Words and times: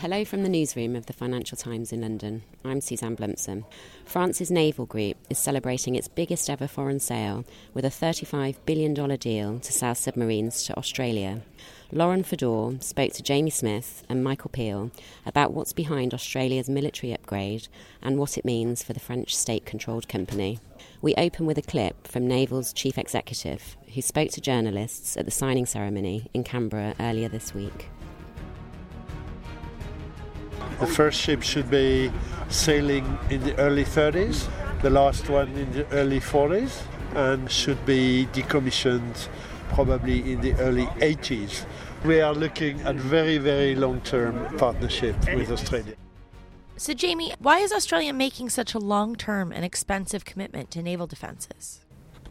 Hello 0.00 0.24
from 0.24 0.44
the 0.44 0.48
newsroom 0.48 0.94
of 0.94 1.06
the 1.06 1.12
Financial 1.12 1.56
Times 1.56 1.92
in 1.92 2.02
London. 2.02 2.44
I'm 2.64 2.80
Suzanne 2.80 3.16
Blumson. 3.16 3.64
France's 4.04 4.48
naval 4.48 4.86
group 4.86 5.16
is 5.28 5.38
celebrating 5.38 5.96
its 5.96 6.06
biggest 6.06 6.48
ever 6.48 6.68
foreign 6.68 7.00
sale 7.00 7.44
with 7.74 7.84
a 7.84 7.88
$35 7.88 8.58
billion 8.64 8.94
deal 8.94 9.58
to 9.58 9.72
sell 9.72 9.96
submarines 9.96 10.62
to 10.62 10.76
Australia. 10.78 11.42
Lauren 11.90 12.22
Fedor 12.22 12.76
spoke 12.78 13.12
to 13.14 13.24
Jamie 13.24 13.50
Smyth 13.50 14.04
and 14.08 14.22
Michael 14.22 14.50
Peel 14.50 14.92
about 15.26 15.52
what's 15.52 15.72
behind 15.72 16.14
Australia's 16.14 16.70
military 16.70 17.12
upgrade 17.12 17.66
and 18.00 18.18
what 18.18 18.38
it 18.38 18.44
means 18.44 18.84
for 18.84 18.92
the 18.92 19.00
French 19.00 19.34
state 19.34 19.66
controlled 19.66 20.08
company. 20.08 20.60
We 21.02 21.16
open 21.16 21.44
with 21.44 21.58
a 21.58 21.62
clip 21.62 22.06
from 22.06 22.28
Naval's 22.28 22.72
chief 22.72 22.98
executive, 22.98 23.76
who 23.92 24.00
spoke 24.00 24.30
to 24.30 24.40
journalists 24.40 25.16
at 25.16 25.24
the 25.24 25.32
signing 25.32 25.66
ceremony 25.66 26.30
in 26.32 26.44
Canberra 26.44 26.94
earlier 27.00 27.28
this 27.28 27.52
week. 27.52 27.88
The 30.80 30.86
first 30.86 31.20
ship 31.20 31.42
should 31.42 31.68
be 31.70 32.12
sailing 32.50 33.18
in 33.30 33.42
the 33.42 33.56
early 33.58 33.84
30s, 33.84 34.48
the 34.80 34.90
last 34.90 35.28
one 35.28 35.48
in 35.56 35.72
the 35.72 35.86
early 35.88 36.20
40s, 36.20 36.82
and 37.16 37.50
should 37.50 37.84
be 37.84 38.28
decommissioned 38.32 39.28
probably 39.70 40.32
in 40.32 40.40
the 40.40 40.54
early 40.54 40.86
80s. 41.00 41.64
We 42.04 42.20
are 42.20 42.32
looking 42.32 42.80
at 42.82 42.94
very, 42.94 43.38
very 43.38 43.74
long 43.74 44.00
term 44.02 44.56
partnership 44.56 45.16
with 45.34 45.50
Australia. 45.50 45.94
So, 46.76 46.94
Jamie, 46.94 47.32
why 47.40 47.58
is 47.58 47.72
Australia 47.72 48.12
making 48.12 48.50
such 48.50 48.72
a 48.72 48.78
long 48.78 49.16
term 49.16 49.50
and 49.50 49.64
expensive 49.64 50.24
commitment 50.24 50.70
to 50.70 50.82
naval 50.82 51.08
defences? 51.08 51.80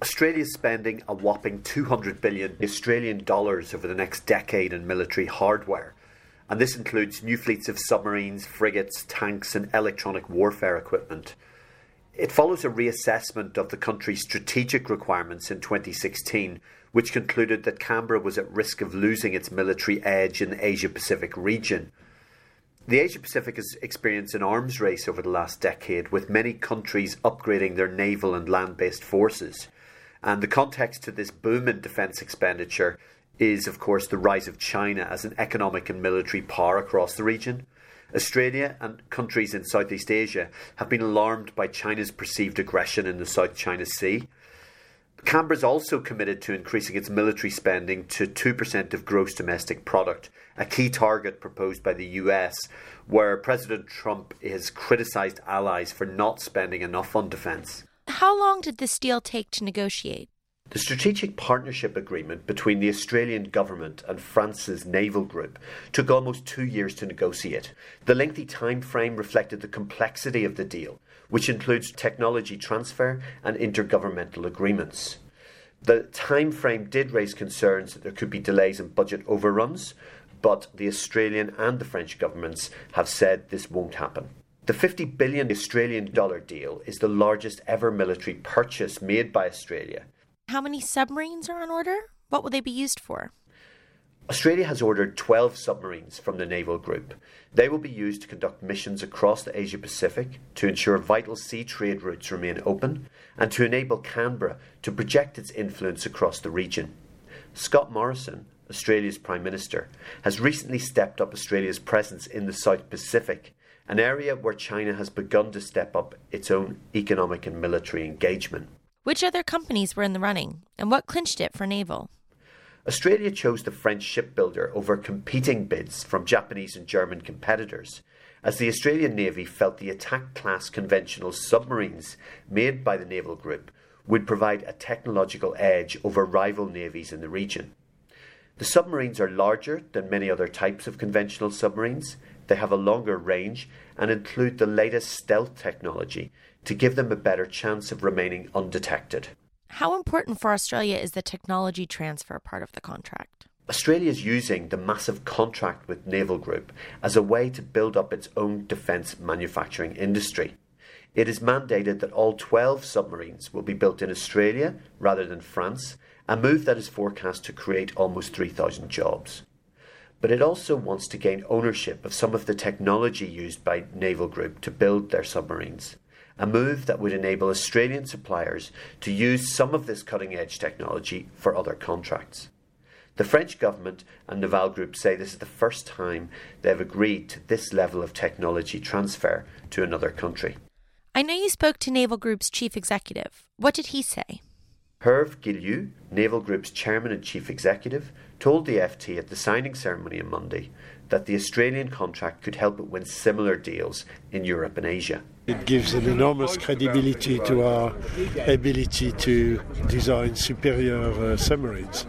Australia 0.01 0.43
is 0.43 0.53
spending 0.53 1.03
a 1.09 1.13
whopping 1.13 1.63
200 1.63 2.21
billion 2.21 2.55
Australian 2.63 3.25
dollars 3.25 3.73
over 3.73 3.89
the 3.89 3.95
next 3.95 4.25
decade 4.25 4.71
in 4.71 4.87
military 4.87 5.25
hardware 5.25 5.95
and 6.49 6.61
this 6.61 6.75
includes 6.75 7.23
new 7.23 7.37
fleets 7.37 7.67
of 7.67 7.79
submarines, 7.79 8.45
frigates, 8.45 9.05
tanks, 9.07 9.55
and 9.55 9.69
electronic 9.73 10.29
warfare 10.29 10.77
equipment. 10.77 11.35
It 12.13 12.31
follows 12.31 12.65
a 12.65 12.69
reassessment 12.69 13.57
of 13.57 13.69
the 13.69 13.77
country's 13.77 14.21
strategic 14.21 14.89
requirements 14.89 15.51
in 15.51 15.59
2016, 15.59 16.59
which 16.91 17.11
concluded 17.13 17.63
that 17.63 17.79
Canberra 17.79 18.19
was 18.19 18.37
at 18.37 18.49
risk 18.51 18.81
of 18.81 18.95
losing 18.95 19.33
its 19.33 19.51
military 19.51 20.03
edge 20.03 20.41
in 20.41 20.51
the 20.51 20.65
Asia 20.65 20.89
Pacific 20.89 21.35
region. 21.35 21.91
The 22.87 22.99
Asia 22.99 23.19
Pacific 23.19 23.57
has 23.57 23.75
experienced 23.81 24.33
an 24.33 24.41
arms 24.41 24.79
race 24.79 25.09
over 25.09 25.21
the 25.21 25.29
last 25.29 25.59
decade, 25.59 26.07
with 26.09 26.29
many 26.29 26.53
countries 26.53 27.17
upgrading 27.17 27.75
their 27.75 27.91
naval 27.91 28.33
and 28.33 28.47
land 28.47 28.77
based 28.77 29.03
forces. 29.03 29.67
And 30.23 30.41
the 30.41 30.47
context 30.47 31.03
to 31.03 31.11
this 31.11 31.29
boom 31.29 31.67
in 31.67 31.81
defence 31.81 32.21
expenditure 32.21 32.97
is, 33.39 33.67
of 33.67 33.79
course, 33.79 34.07
the 34.07 34.17
rise 34.17 34.47
of 34.47 34.57
China 34.57 35.07
as 35.09 35.25
an 35.25 35.35
economic 35.37 35.89
and 35.89 36.01
military 36.01 36.41
power 36.41 36.77
across 36.77 37.15
the 37.15 37.23
region. 37.23 37.65
Australia 38.15 38.77
and 38.79 39.07
countries 39.09 39.53
in 39.53 39.65
Southeast 39.65 40.09
Asia 40.09 40.49
have 40.77 40.89
been 40.89 41.01
alarmed 41.01 41.53
by 41.55 41.67
China's 41.67 42.11
perceived 42.11 42.57
aggression 42.57 43.05
in 43.05 43.17
the 43.17 43.25
South 43.25 43.55
China 43.55 43.85
Sea. 43.85 44.27
Canberra 45.25 45.57
is 45.57 45.63
also 45.63 45.99
committed 45.99 46.41
to 46.43 46.53
increasing 46.53 46.95
its 46.95 47.09
military 47.09 47.49
spending 47.49 48.05
to 48.05 48.27
2% 48.27 48.93
of 48.93 49.03
gross 49.03 49.33
domestic 49.33 49.83
product, 49.83 50.29
a 50.57 50.65
key 50.65 50.89
target 50.89 51.41
proposed 51.41 51.83
by 51.83 51.93
the 51.93 52.05
US, 52.05 52.55
where 53.07 53.35
President 53.35 53.87
Trump 53.87 54.33
has 54.41 54.69
criticised 54.69 55.41
allies 55.45 55.91
for 55.91 56.05
not 56.05 56.39
spending 56.39 56.81
enough 56.81 57.15
on 57.15 57.29
defence. 57.29 57.83
How 58.07 58.39
long 58.39 58.61
did 58.61 58.77
this 58.77 58.97
deal 58.99 59.19
take 59.19 59.51
to 59.51 59.65
negotiate? 59.65 60.29
The 60.71 60.79
Strategic 60.79 61.37
Partnership 61.37 61.95
Agreement 61.95 62.45
between 62.45 62.81
the 62.81 62.89
Australian 62.89 63.45
Government 63.45 64.03
and 64.05 64.19
France's 64.19 64.85
naval 64.85 65.23
group 65.23 65.57
took 65.93 66.11
almost 66.11 66.45
two 66.45 66.65
years 66.65 66.93
to 66.95 67.05
negotiate. 67.05 67.73
The 68.03 68.13
lengthy 68.13 68.45
time 68.45 68.81
frame 68.81 69.15
reflected 69.15 69.61
the 69.61 69.69
complexity 69.69 70.43
of 70.43 70.57
the 70.57 70.65
deal, 70.65 70.99
which 71.29 71.47
includes 71.47 71.93
technology 71.93 72.57
transfer 72.57 73.21
and 73.45 73.55
intergovernmental 73.55 74.45
agreements. 74.45 75.19
The 75.81 76.03
time 76.03 76.51
frame 76.51 76.89
did 76.89 77.11
raise 77.11 77.33
concerns 77.33 77.93
that 77.93 78.03
there 78.03 78.11
could 78.11 78.29
be 78.29 78.39
delays 78.39 78.81
and 78.81 78.93
budget 78.93 79.21
overruns, 79.25 79.93
but 80.41 80.67
the 80.75 80.89
Australian 80.89 81.55
and 81.57 81.79
the 81.79 81.85
French 81.85 82.19
governments 82.19 82.71
have 82.91 83.07
said 83.07 83.49
this 83.49 83.71
won't 83.71 83.95
happen. 83.95 84.31
The 84.65 84.73
50 84.73 85.05
billion 85.05 85.49
Australian 85.49 86.11
dollar 86.11 86.41
deal 86.41 86.81
is 86.85 86.97
the 86.97 87.07
largest 87.07 87.61
ever 87.67 87.89
military 87.89 88.35
purchase 88.35 89.01
made 89.01 89.31
by 89.31 89.47
Australia 89.47 90.03
how 90.47 90.61
many 90.61 90.79
submarines 90.79 91.49
are 91.49 91.61
on 91.61 91.69
order? 91.69 91.97
What 92.29 92.41
will 92.41 92.49
they 92.49 92.61
be 92.61 92.71
used 92.71 93.01
for? 93.01 93.31
Australia 94.29 94.65
has 94.65 94.81
ordered 94.81 95.17
12 95.17 95.57
submarines 95.57 96.19
from 96.19 96.37
the 96.37 96.45
naval 96.45 96.77
group. 96.77 97.13
They 97.53 97.67
will 97.69 97.77
be 97.77 97.89
used 97.89 98.21
to 98.21 98.27
conduct 98.27 98.63
missions 98.63 99.03
across 99.03 99.43
the 99.43 99.57
Asia 99.57 99.77
Pacific 99.77 100.39
to 100.55 100.67
ensure 100.67 100.97
vital 100.97 101.35
sea 101.35 101.63
trade 101.63 102.01
routes 102.01 102.31
remain 102.31 102.61
open 102.65 103.09
and 103.37 103.51
to 103.51 103.65
enable 103.65 103.97
Canberra 103.97 104.57
to 104.83 104.91
project 104.91 105.37
its 105.37 105.51
influence 105.51 106.05
across 106.05 106.39
the 106.39 106.49
region. 106.49 106.93
Scott 107.53 107.91
Morrison, 107.91 108.45
Australia's 108.69 109.17
Prime 109.17 109.43
Minister, 109.43 109.89
has 110.23 110.39
recently 110.39 110.79
stepped 110.79 111.19
up 111.19 111.33
Australia's 111.33 111.79
presence 111.79 112.25
in 112.25 112.45
the 112.45 112.53
South 112.53 112.89
Pacific, 112.89 113.53
an 113.87 113.99
area 113.99 114.35
where 114.35 114.53
China 114.53 114.93
has 114.93 115.09
begun 115.09 115.51
to 115.51 115.61
step 115.61 115.95
up 115.95 116.15
its 116.31 116.51
own 116.51 116.79
economic 116.95 117.45
and 117.45 117.61
military 117.61 118.05
engagement. 118.05 118.69
Which 119.07 119.23
other 119.23 119.41
companies 119.41 119.95
were 119.95 120.03
in 120.03 120.11
the 120.11 120.19
running, 120.19 120.63
and 120.77 120.91
what 120.91 121.05
clinched 121.05 121.39
it 121.39 121.55
for 121.55 121.65
Naval? 121.65 122.09
Australia 122.85 123.31
chose 123.31 123.63
the 123.63 123.71
French 123.71 124.03
shipbuilder 124.03 124.69
over 124.75 124.97
competing 124.97 125.63
bids 125.63 126.03
from 126.03 126.25
Japanese 126.25 126.75
and 126.75 126.85
German 126.85 127.21
competitors, 127.21 128.01
as 128.43 128.57
the 128.57 128.67
Australian 128.67 129.15
Navy 129.15 129.45
felt 129.45 129.77
the 129.77 129.89
attack 129.89 130.33
class 130.33 130.69
conventional 130.69 131.31
submarines 131.31 132.17
made 132.49 132.83
by 132.83 132.97
the 132.97 133.05
naval 133.05 133.37
group 133.37 133.71
would 134.05 134.27
provide 134.27 134.63
a 134.63 134.73
technological 134.73 135.55
edge 135.57 135.97
over 136.03 136.25
rival 136.25 136.67
navies 136.67 137.13
in 137.13 137.21
the 137.21 137.29
region. 137.29 137.75
The 138.57 138.65
submarines 138.65 139.21
are 139.21 139.29
larger 139.29 139.83
than 139.93 140.09
many 140.09 140.29
other 140.29 140.49
types 140.49 140.85
of 140.85 140.97
conventional 140.97 141.51
submarines. 141.51 142.17
They 142.47 142.55
have 142.55 142.71
a 142.71 142.77
longer 142.77 143.17
range 143.17 143.69
and 143.97 144.09
include 144.09 144.57
the 144.57 144.65
latest 144.65 145.09
stealth 145.09 145.61
technology 145.61 146.31
to 146.65 146.73
give 146.73 146.95
them 146.95 147.11
a 147.11 147.15
better 147.15 147.45
chance 147.45 147.91
of 147.91 148.03
remaining 148.03 148.49
undetected. 148.55 149.29
How 149.69 149.95
important 149.95 150.39
for 150.41 150.51
Australia 150.51 150.97
is 150.97 151.11
the 151.11 151.21
technology 151.21 151.85
transfer 151.85 152.39
part 152.39 152.63
of 152.63 152.71
the 152.71 152.81
contract? 152.81 153.47
Australia 153.69 154.09
is 154.09 154.23
using 154.23 154.69
the 154.69 154.77
massive 154.77 155.25
contract 155.25 155.89
with 155.89 156.07
Naval 156.07 156.37
Group 156.37 156.71
as 157.03 157.17
a 157.17 157.21
way 157.21 157.49
to 157.49 157.61
build 157.61 157.97
up 157.97 158.13
its 158.13 158.29
own 158.37 158.65
defence 158.65 159.19
manufacturing 159.19 159.95
industry. 159.97 160.55
It 161.13 161.27
is 161.27 161.39
mandated 161.39 161.99
that 161.99 162.13
all 162.13 162.33
12 162.33 162.85
submarines 162.85 163.53
will 163.53 163.63
be 163.63 163.73
built 163.73 164.01
in 164.01 164.09
Australia 164.09 164.75
rather 164.99 165.25
than 165.25 165.41
France, 165.41 165.97
a 166.29 166.37
move 166.37 166.63
that 166.65 166.77
is 166.77 166.87
forecast 166.87 167.43
to 167.45 167.53
create 167.53 167.91
almost 167.97 168.33
3,000 168.33 168.87
jobs. 168.87 169.43
But 170.19 170.31
it 170.31 170.41
also 170.41 170.75
wants 170.75 171.07
to 171.09 171.17
gain 171.17 171.43
ownership 171.47 172.05
of 172.05 172.13
some 172.13 172.33
of 172.33 172.45
the 172.45 172.55
technology 172.55 173.27
used 173.27 173.63
by 173.63 173.85
Naval 173.93 174.27
Group 174.27 174.61
to 174.61 174.71
build 174.71 175.11
their 175.11 175.23
submarines 175.23 175.95
a 176.39 176.45
move 176.45 176.85
that 176.85 176.99
would 176.99 177.13
enable 177.13 177.49
Australian 177.49 178.05
suppliers 178.05 178.71
to 179.01 179.11
use 179.11 179.51
some 179.51 179.73
of 179.73 179.85
this 179.85 180.03
cutting 180.03 180.35
edge 180.35 180.59
technology 180.59 181.29
for 181.35 181.55
other 181.55 181.73
contracts. 181.73 182.49
The 183.15 183.23
French 183.23 183.57
government 183.57 184.03
and 184.27 184.39
Naval 184.39 184.69
Group 184.69 184.95
say 184.95 185.15
this 185.15 185.33
is 185.33 185.39
the 185.39 185.45
first 185.47 185.87
time 185.87 186.29
they've 186.61 186.79
agreed 186.79 187.29
to 187.29 187.47
this 187.47 187.73
level 187.73 188.03
of 188.03 188.13
technology 188.13 188.79
transfer 188.79 189.45
to 189.71 189.83
another 189.83 190.11
country. 190.11 190.57
I 191.15 191.23
know 191.23 191.33
you 191.33 191.49
spoke 191.49 191.79
to 191.79 191.91
Naval 191.91 192.17
Group's 192.17 192.51
chief 192.51 192.77
executive. 192.77 193.43
What 193.57 193.73
did 193.73 193.87
he 193.87 194.03
say? 194.03 194.41
Hervé 195.07 195.39
Guillou, 195.41 195.87
Naval 196.11 196.41
Group's 196.41 196.69
chairman 196.69 197.13
and 197.13 197.23
chief 197.23 197.49
executive, 197.49 198.11
told 198.41 198.65
the 198.65 198.75
FT 198.75 199.17
at 199.17 199.29
the 199.29 199.37
signing 199.37 199.73
ceremony 199.73 200.19
on 200.19 200.29
Monday 200.29 200.69
that 201.07 201.25
the 201.25 201.33
Australian 201.33 201.87
contract 201.87 202.43
could 202.43 202.55
help 202.55 202.77
it 202.77 202.89
win 202.89 203.05
similar 203.05 203.55
deals 203.55 204.03
in 204.33 204.43
Europe 204.43 204.75
and 204.75 204.85
Asia. 204.85 205.21
It 205.47 205.65
gives 205.65 205.93
an 205.93 206.07
enormous 206.07 206.57
credibility 206.57 207.39
to 207.39 207.63
our 207.63 207.95
ability 208.47 209.13
to 209.13 209.61
design 209.87 210.35
superior 210.35 211.11
uh, 211.11 211.37
submarines. 211.37 212.05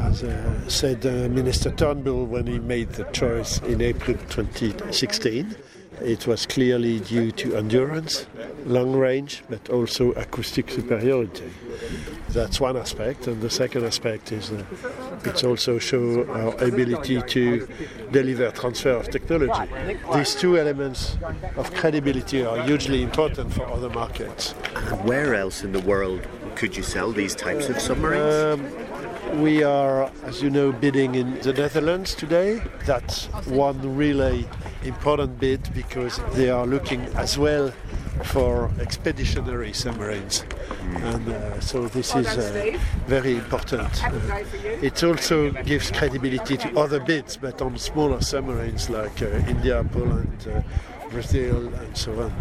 As 0.00 0.22
uh, 0.22 0.68
said 0.68 1.06
uh, 1.06 1.30
Minister 1.30 1.70
Turnbull 1.70 2.26
when 2.26 2.46
he 2.46 2.58
made 2.58 2.90
the 2.90 3.04
choice 3.12 3.60
in 3.60 3.80
April 3.80 4.18
2016, 4.28 5.56
it 6.00 6.26
was 6.26 6.46
clearly 6.46 7.00
due 7.00 7.32
to 7.32 7.56
endurance, 7.56 8.26
long 8.64 8.94
range, 8.94 9.42
but 9.48 9.68
also 9.70 10.12
acoustic 10.12 10.70
superiority. 10.70 11.50
That's 12.30 12.60
one 12.60 12.76
aspect, 12.76 13.26
and 13.26 13.40
the 13.40 13.50
second 13.50 13.84
aspect 13.84 14.32
is 14.32 14.50
uh, 14.50 14.62
it's 15.24 15.44
also 15.44 15.78
show 15.78 16.26
our 16.28 16.54
ability 16.62 17.22
to 17.22 17.66
deliver 18.10 18.50
transfer 18.50 18.90
of 18.90 19.10
technology. 19.10 19.70
These 20.12 20.34
two 20.34 20.58
elements 20.58 21.16
of 21.56 21.72
credibility 21.74 22.44
are 22.44 22.62
hugely 22.62 23.02
important 23.02 23.52
for 23.52 23.66
other 23.66 23.88
markets. 23.88 24.52
Where 25.04 25.34
else 25.34 25.62
in 25.62 25.72
the 25.72 25.80
world 25.80 26.26
could 26.56 26.76
you 26.76 26.82
sell 26.82 27.12
these 27.12 27.34
types 27.34 27.68
of 27.68 27.78
submarines? 27.78 28.60
Um, 28.60 29.40
we 29.42 29.62
are, 29.62 30.10
as 30.24 30.42
you 30.42 30.48
know, 30.48 30.72
bidding 30.72 31.14
in 31.14 31.38
the 31.40 31.52
Netherlands 31.52 32.14
today. 32.14 32.62
That's 32.86 33.26
one 33.46 33.96
really 33.96 34.48
important 34.82 35.38
bid 35.38 35.68
because 35.74 36.18
they 36.32 36.48
are 36.48 36.66
looking 36.66 37.02
as 37.14 37.36
well 37.36 37.72
for 38.24 38.70
expeditionary 38.80 39.74
submarines. 39.74 40.44
And 40.80 41.28
uh, 41.28 41.60
so 41.60 41.88
this 41.88 42.14
is 42.14 42.26
uh, 42.26 42.78
very 43.06 43.36
important. 43.36 44.02
Uh, 44.02 44.42
it 44.80 45.04
also 45.04 45.50
gives 45.50 45.90
credibility 45.90 46.56
to 46.56 46.78
other 46.78 47.00
bids, 47.00 47.36
but 47.36 47.60
on 47.60 47.76
smaller 47.76 48.22
submarines 48.22 48.88
like 48.88 49.20
uh, 49.20 49.26
India, 49.46 49.84
Poland, 49.92 50.48
uh, 50.48 50.62
Brazil, 51.10 51.68
and 51.74 51.96
so 51.96 52.22
on. 52.22 52.32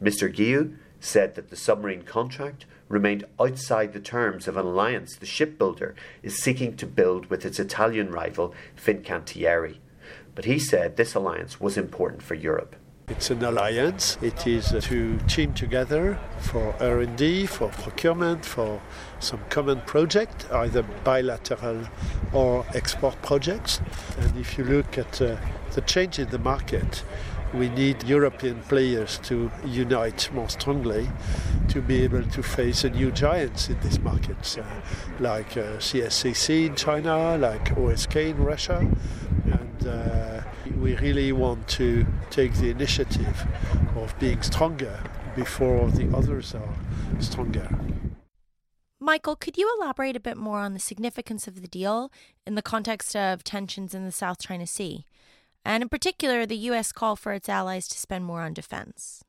Mr. 0.00 0.32
Guillou 0.32 0.76
said 1.00 1.34
that 1.34 1.50
the 1.50 1.56
submarine 1.56 2.02
contract 2.02 2.66
remained 2.88 3.24
outside 3.38 3.92
the 3.92 4.00
terms 4.00 4.48
of 4.48 4.56
an 4.56 4.66
alliance 4.66 5.16
the 5.16 5.26
shipbuilder 5.26 5.94
is 6.22 6.38
seeking 6.38 6.76
to 6.76 6.86
build 6.86 7.26
with 7.26 7.44
its 7.44 7.58
Italian 7.58 8.10
rival 8.10 8.54
Fincantieri. 8.76 9.76
But 10.34 10.44
he 10.44 10.58
said 10.58 10.96
this 10.96 11.14
alliance 11.14 11.60
was 11.60 11.76
important 11.76 12.22
for 12.22 12.34
Europe. 12.34 12.76
It's 13.08 13.30
an 13.30 13.42
alliance. 13.42 14.18
It 14.20 14.46
is 14.46 14.68
to 14.68 15.18
team 15.20 15.54
together 15.54 16.18
for 16.40 16.74
R&D, 16.78 17.46
for 17.46 17.68
procurement, 17.68 18.44
for 18.44 18.82
some 19.18 19.40
common 19.48 19.80
project, 19.80 20.46
either 20.52 20.82
bilateral 21.04 21.88
or 22.34 22.66
export 22.74 23.20
projects. 23.22 23.80
And 24.18 24.36
if 24.36 24.58
you 24.58 24.64
look 24.64 24.98
at 24.98 25.22
uh, 25.22 25.36
the 25.72 25.80
change 25.80 26.18
in 26.18 26.28
the 26.28 26.38
market, 26.38 27.02
we 27.54 27.68
need 27.68 28.04
European 28.04 28.60
players 28.62 29.18
to 29.24 29.50
unite 29.64 30.30
more 30.32 30.48
strongly 30.48 31.08
to 31.68 31.80
be 31.80 32.02
able 32.02 32.22
to 32.22 32.42
face 32.42 32.84
a 32.84 32.90
new 32.90 33.10
giants 33.10 33.68
in 33.68 33.78
these 33.80 33.98
markets, 34.00 34.58
uh, 34.58 34.64
like 35.18 35.56
uh, 35.56 35.78
CSSC 35.78 36.66
in 36.66 36.74
China, 36.74 37.36
like 37.38 37.74
OSK 37.76 38.30
in 38.30 38.44
Russia, 38.44 38.86
and 39.44 39.86
uh, 39.86 40.42
we 40.78 40.96
really 40.96 41.32
want 41.32 41.66
to 41.68 42.06
take 42.30 42.54
the 42.54 42.70
initiative 42.70 43.46
of 43.96 44.18
being 44.18 44.42
stronger 44.42 45.00
before 45.34 45.90
the 45.90 46.14
others 46.16 46.54
are 46.54 46.74
stronger. 47.20 47.68
Michael, 49.00 49.36
could 49.36 49.56
you 49.56 49.72
elaborate 49.80 50.16
a 50.16 50.20
bit 50.20 50.36
more 50.36 50.58
on 50.58 50.74
the 50.74 50.80
significance 50.80 51.48
of 51.48 51.62
the 51.62 51.68
deal 51.68 52.10
in 52.46 52.56
the 52.56 52.62
context 52.62 53.16
of 53.16 53.42
tensions 53.42 53.94
in 53.94 54.04
the 54.04 54.12
South 54.12 54.38
China 54.38 54.66
Sea? 54.66 55.06
And 55.68 55.82
in 55.82 55.90
particular, 55.90 56.46
the 56.46 56.56
U.S. 56.72 56.92
call 56.92 57.14
for 57.14 57.34
its 57.34 57.46
allies 57.46 57.88
to 57.88 57.98
spend 57.98 58.24
more 58.24 58.40
on 58.40 58.54
defense. 58.54 59.22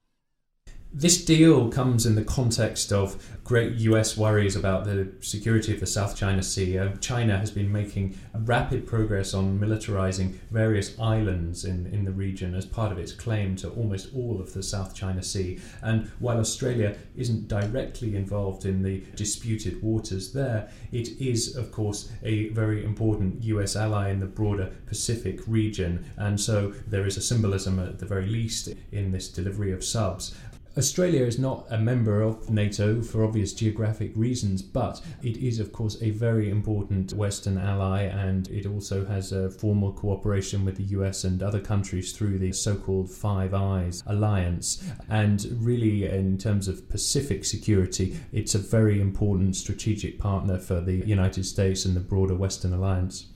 This 0.92 1.24
deal 1.24 1.70
comes 1.70 2.08
in 2.08 2.16
the 2.16 2.24
context 2.24 2.92
of 2.92 3.24
great 3.44 3.74
US 3.74 4.18
worries 4.18 4.56
about 4.56 4.86
the 4.86 5.12
security 5.22 5.72
of 5.72 5.80
the 5.80 5.86
South 5.86 6.16
China 6.16 6.42
Sea. 6.42 6.80
Uh, 6.80 6.96
China 6.98 7.38
has 7.38 7.52
been 7.52 7.72
making 7.72 8.18
rapid 8.34 8.88
progress 8.88 9.36
on 9.36 9.60
militarizing 9.60 10.34
various 10.50 11.00
islands 11.00 11.64
in, 11.64 11.86
in 11.88 12.06
the 12.06 12.12
region 12.12 12.56
as 12.56 12.66
part 12.66 12.92
of 12.92 12.98
its 12.98 13.12
claim 13.12 13.56
to 13.58 13.70
almost 13.70 14.16
all 14.16 14.42
of 14.42 14.54
the 14.54 14.64
South 14.64 14.96
China 14.96 15.22
Sea. 15.22 15.60
And 15.84 16.08
while 16.18 16.40
Australia 16.40 16.98
isn't 17.16 17.48
directly 17.48 18.16
involved 18.16 18.66
in 18.66 18.82
the 18.82 19.04
disputed 19.16 19.84
waters 19.84 20.34
there, 20.34 20.72
it 20.92 21.10
is, 21.22 21.56
of 21.56 21.72
course, 21.72 22.12
a 22.24 22.50
very 22.50 22.84
important 22.84 23.44
US 23.44 23.76
ally 23.76 24.10
in 24.10 24.20
the 24.20 24.26
broader 24.26 24.72
Pacific 24.88 25.40
region. 25.46 26.06
And 26.18 26.40
so 26.40 26.74
there 26.88 27.06
is 27.06 27.18
a 27.18 27.22
symbolism, 27.22 27.80
at 27.80 28.00
the 28.00 28.08
very 28.08 28.26
least, 28.26 28.70
in 28.92 29.12
this 29.12 29.28
delivery 29.30 29.72
of 29.72 29.84
subs. 29.84 30.36
Australia 30.80 31.26
is 31.26 31.38
not 31.38 31.66
a 31.70 31.78
member 31.78 32.22
of 32.22 32.50
NATO 32.50 33.02
for 33.02 33.26
obvious 33.26 33.52
geographic 33.52 34.14
reasons, 34.16 34.62
but 34.62 35.02
it 35.22 35.36
is, 35.36 35.60
of 35.60 35.74
course, 35.74 36.02
a 36.02 36.12
very 36.12 36.50
important 36.50 37.12
Western 37.12 37.58
ally, 37.58 38.04
and 38.04 38.48
it 38.48 38.66
also 38.66 39.06
has 39.06 39.34
a 39.34 39.52
formal 39.52 39.92
cooperation 39.92 40.64
with 40.64 40.78
the 40.78 40.96
US 40.96 41.26
and 41.26 41.44
other 41.44 41.60
countries 41.60 42.14
through 42.14 42.40
the 42.40 42.54
so 42.54 42.78
called 42.78 43.12
Five 43.12 43.54
Eyes 43.54 44.04
alliance. 44.08 44.82
And 45.10 45.46
really, 45.60 46.06
in 46.06 46.38
terms 46.38 46.70
of 46.70 46.90
Pacific 46.90 47.44
security, 47.44 48.18
it's 48.32 48.56
a 48.56 48.60
very 48.60 49.02
important 49.02 49.58
strategic 49.58 50.18
partner 50.18 50.58
for 50.58 50.80
the 50.80 51.06
United 51.06 51.44
States 51.44 51.84
and 51.84 51.94
the 51.94 52.00
broader 52.00 52.36
Western 52.36 52.74
alliance. 52.74 53.28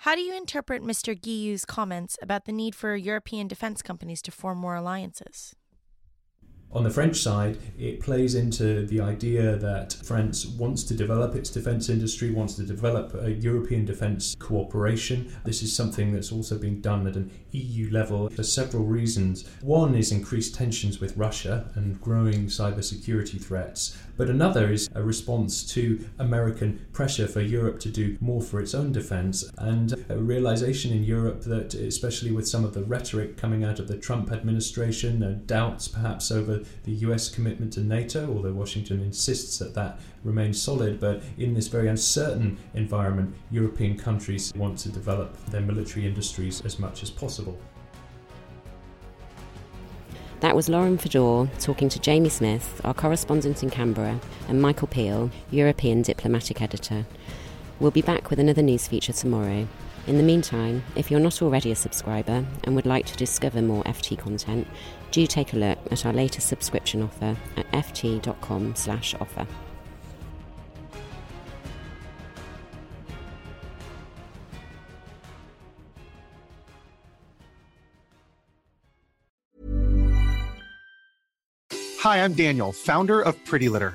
How 0.00 0.14
do 0.14 0.20
you 0.20 0.36
interpret 0.36 0.82
Mr. 0.82 1.18
Guillou's 1.18 1.64
comments 1.64 2.18
about 2.20 2.44
the 2.44 2.52
need 2.52 2.74
for 2.74 2.94
European 2.94 3.48
defense 3.48 3.80
companies 3.80 4.20
to 4.22 4.30
form 4.30 4.58
more 4.58 4.74
alliances? 4.74 5.54
On 6.72 6.84
the 6.84 6.90
French 6.90 7.20
side, 7.20 7.58
it 7.76 7.98
plays 7.98 8.36
into 8.36 8.86
the 8.86 9.00
idea 9.00 9.56
that 9.56 9.92
France 10.04 10.46
wants 10.46 10.84
to 10.84 10.94
develop 10.94 11.34
its 11.34 11.50
defence 11.50 11.88
industry, 11.88 12.30
wants 12.30 12.54
to 12.54 12.62
develop 12.62 13.12
a 13.14 13.32
European 13.32 13.84
defence 13.84 14.36
cooperation. 14.38 15.32
This 15.44 15.64
is 15.64 15.74
something 15.74 16.12
that's 16.12 16.30
also 16.30 16.56
being 16.56 16.80
done 16.80 17.08
at 17.08 17.16
an 17.16 17.32
EU 17.50 17.90
level 17.90 18.28
for 18.30 18.44
several 18.44 18.84
reasons. 18.84 19.48
One 19.62 19.96
is 19.96 20.12
increased 20.12 20.54
tensions 20.54 21.00
with 21.00 21.16
Russia 21.16 21.68
and 21.74 22.00
growing 22.00 22.46
cybersecurity 22.46 23.42
threats, 23.42 23.98
but 24.16 24.30
another 24.30 24.70
is 24.70 24.88
a 24.94 25.02
response 25.02 25.64
to 25.72 26.08
American 26.20 26.86
pressure 26.92 27.26
for 27.26 27.40
Europe 27.40 27.80
to 27.80 27.88
do 27.88 28.16
more 28.20 28.42
for 28.42 28.60
its 28.60 28.74
own 28.74 28.92
defence 28.92 29.50
and 29.58 30.04
a 30.08 30.18
realization 30.18 30.92
in 30.92 31.02
Europe 31.02 31.42
that, 31.42 31.74
especially 31.74 32.30
with 32.30 32.46
some 32.46 32.64
of 32.64 32.74
the 32.74 32.84
rhetoric 32.84 33.36
coming 33.36 33.64
out 33.64 33.80
of 33.80 33.88
the 33.88 33.96
Trump 33.96 34.30
administration, 34.30 35.20
uh, 35.20 35.36
doubts 35.46 35.88
perhaps 35.88 36.30
over 36.30 36.59
the 36.84 36.92
US 37.06 37.28
commitment 37.28 37.72
to 37.74 37.80
NATO, 37.80 38.32
although 38.34 38.52
Washington 38.52 39.00
insists 39.00 39.58
that 39.58 39.74
that 39.74 40.00
remains 40.24 40.60
solid. 40.60 41.00
But 41.00 41.22
in 41.38 41.54
this 41.54 41.68
very 41.68 41.88
uncertain 41.88 42.58
environment, 42.74 43.34
European 43.50 43.96
countries 43.96 44.52
want 44.54 44.78
to 44.78 44.88
develop 44.88 45.36
their 45.46 45.60
military 45.60 46.06
industries 46.06 46.64
as 46.64 46.78
much 46.78 47.02
as 47.02 47.10
possible. 47.10 47.58
That 50.40 50.56
was 50.56 50.70
Lauren 50.70 50.96
Fedor 50.96 51.50
talking 51.58 51.90
to 51.90 51.98
Jamie 51.98 52.30
Smyth, 52.30 52.80
our 52.82 52.94
correspondent 52.94 53.62
in 53.62 53.68
Canberra, 53.68 54.18
and 54.48 54.62
Michael 54.62 54.88
Peel, 54.88 55.30
European 55.50 56.00
diplomatic 56.00 56.62
editor. 56.62 57.04
We'll 57.78 57.90
be 57.90 58.00
back 58.00 58.30
with 58.30 58.38
another 58.38 58.62
news 58.62 58.88
feature 58.88 59.12
tomorrow. 59.12 59.68
In 60.06 60.16
the 60.16 60.22
meantime, 60.22 60.82
if 60.96 61.10
you're 61.10 61.20
not 61.20 61.42
already 61.42 61.72
a 61.72 61.76
subscriber 61.76 62.46
and 62.64 62.74
would 62.74 62.86
like 62.86 63.04
to 63.06 63.16
discover 63.16 63.60
more 63.60 63.84
FT 63.84 64.18
content, 64.18 64.66
do 65.10 65.26
take 65.26 65.52
a 65.52 65.56
look 65.56 65.78
at 65.90 66.06
our 66.06 66.12
latest 66.12 66.48
subscription 66.48 67.02
offer 67.02 67.36
at 67.56 67.70
ft.com 67.72 68.74
slash 68.74 69.14
offer. 69.20 69.46
Hi, 82.00 82.24
I'm 82.24 82.32
Daniel, 82.32 82.72
founder 82.72 83.20
of 83.20 83.36
Pretty 83.44 83.68
Litter. 83.68 83.94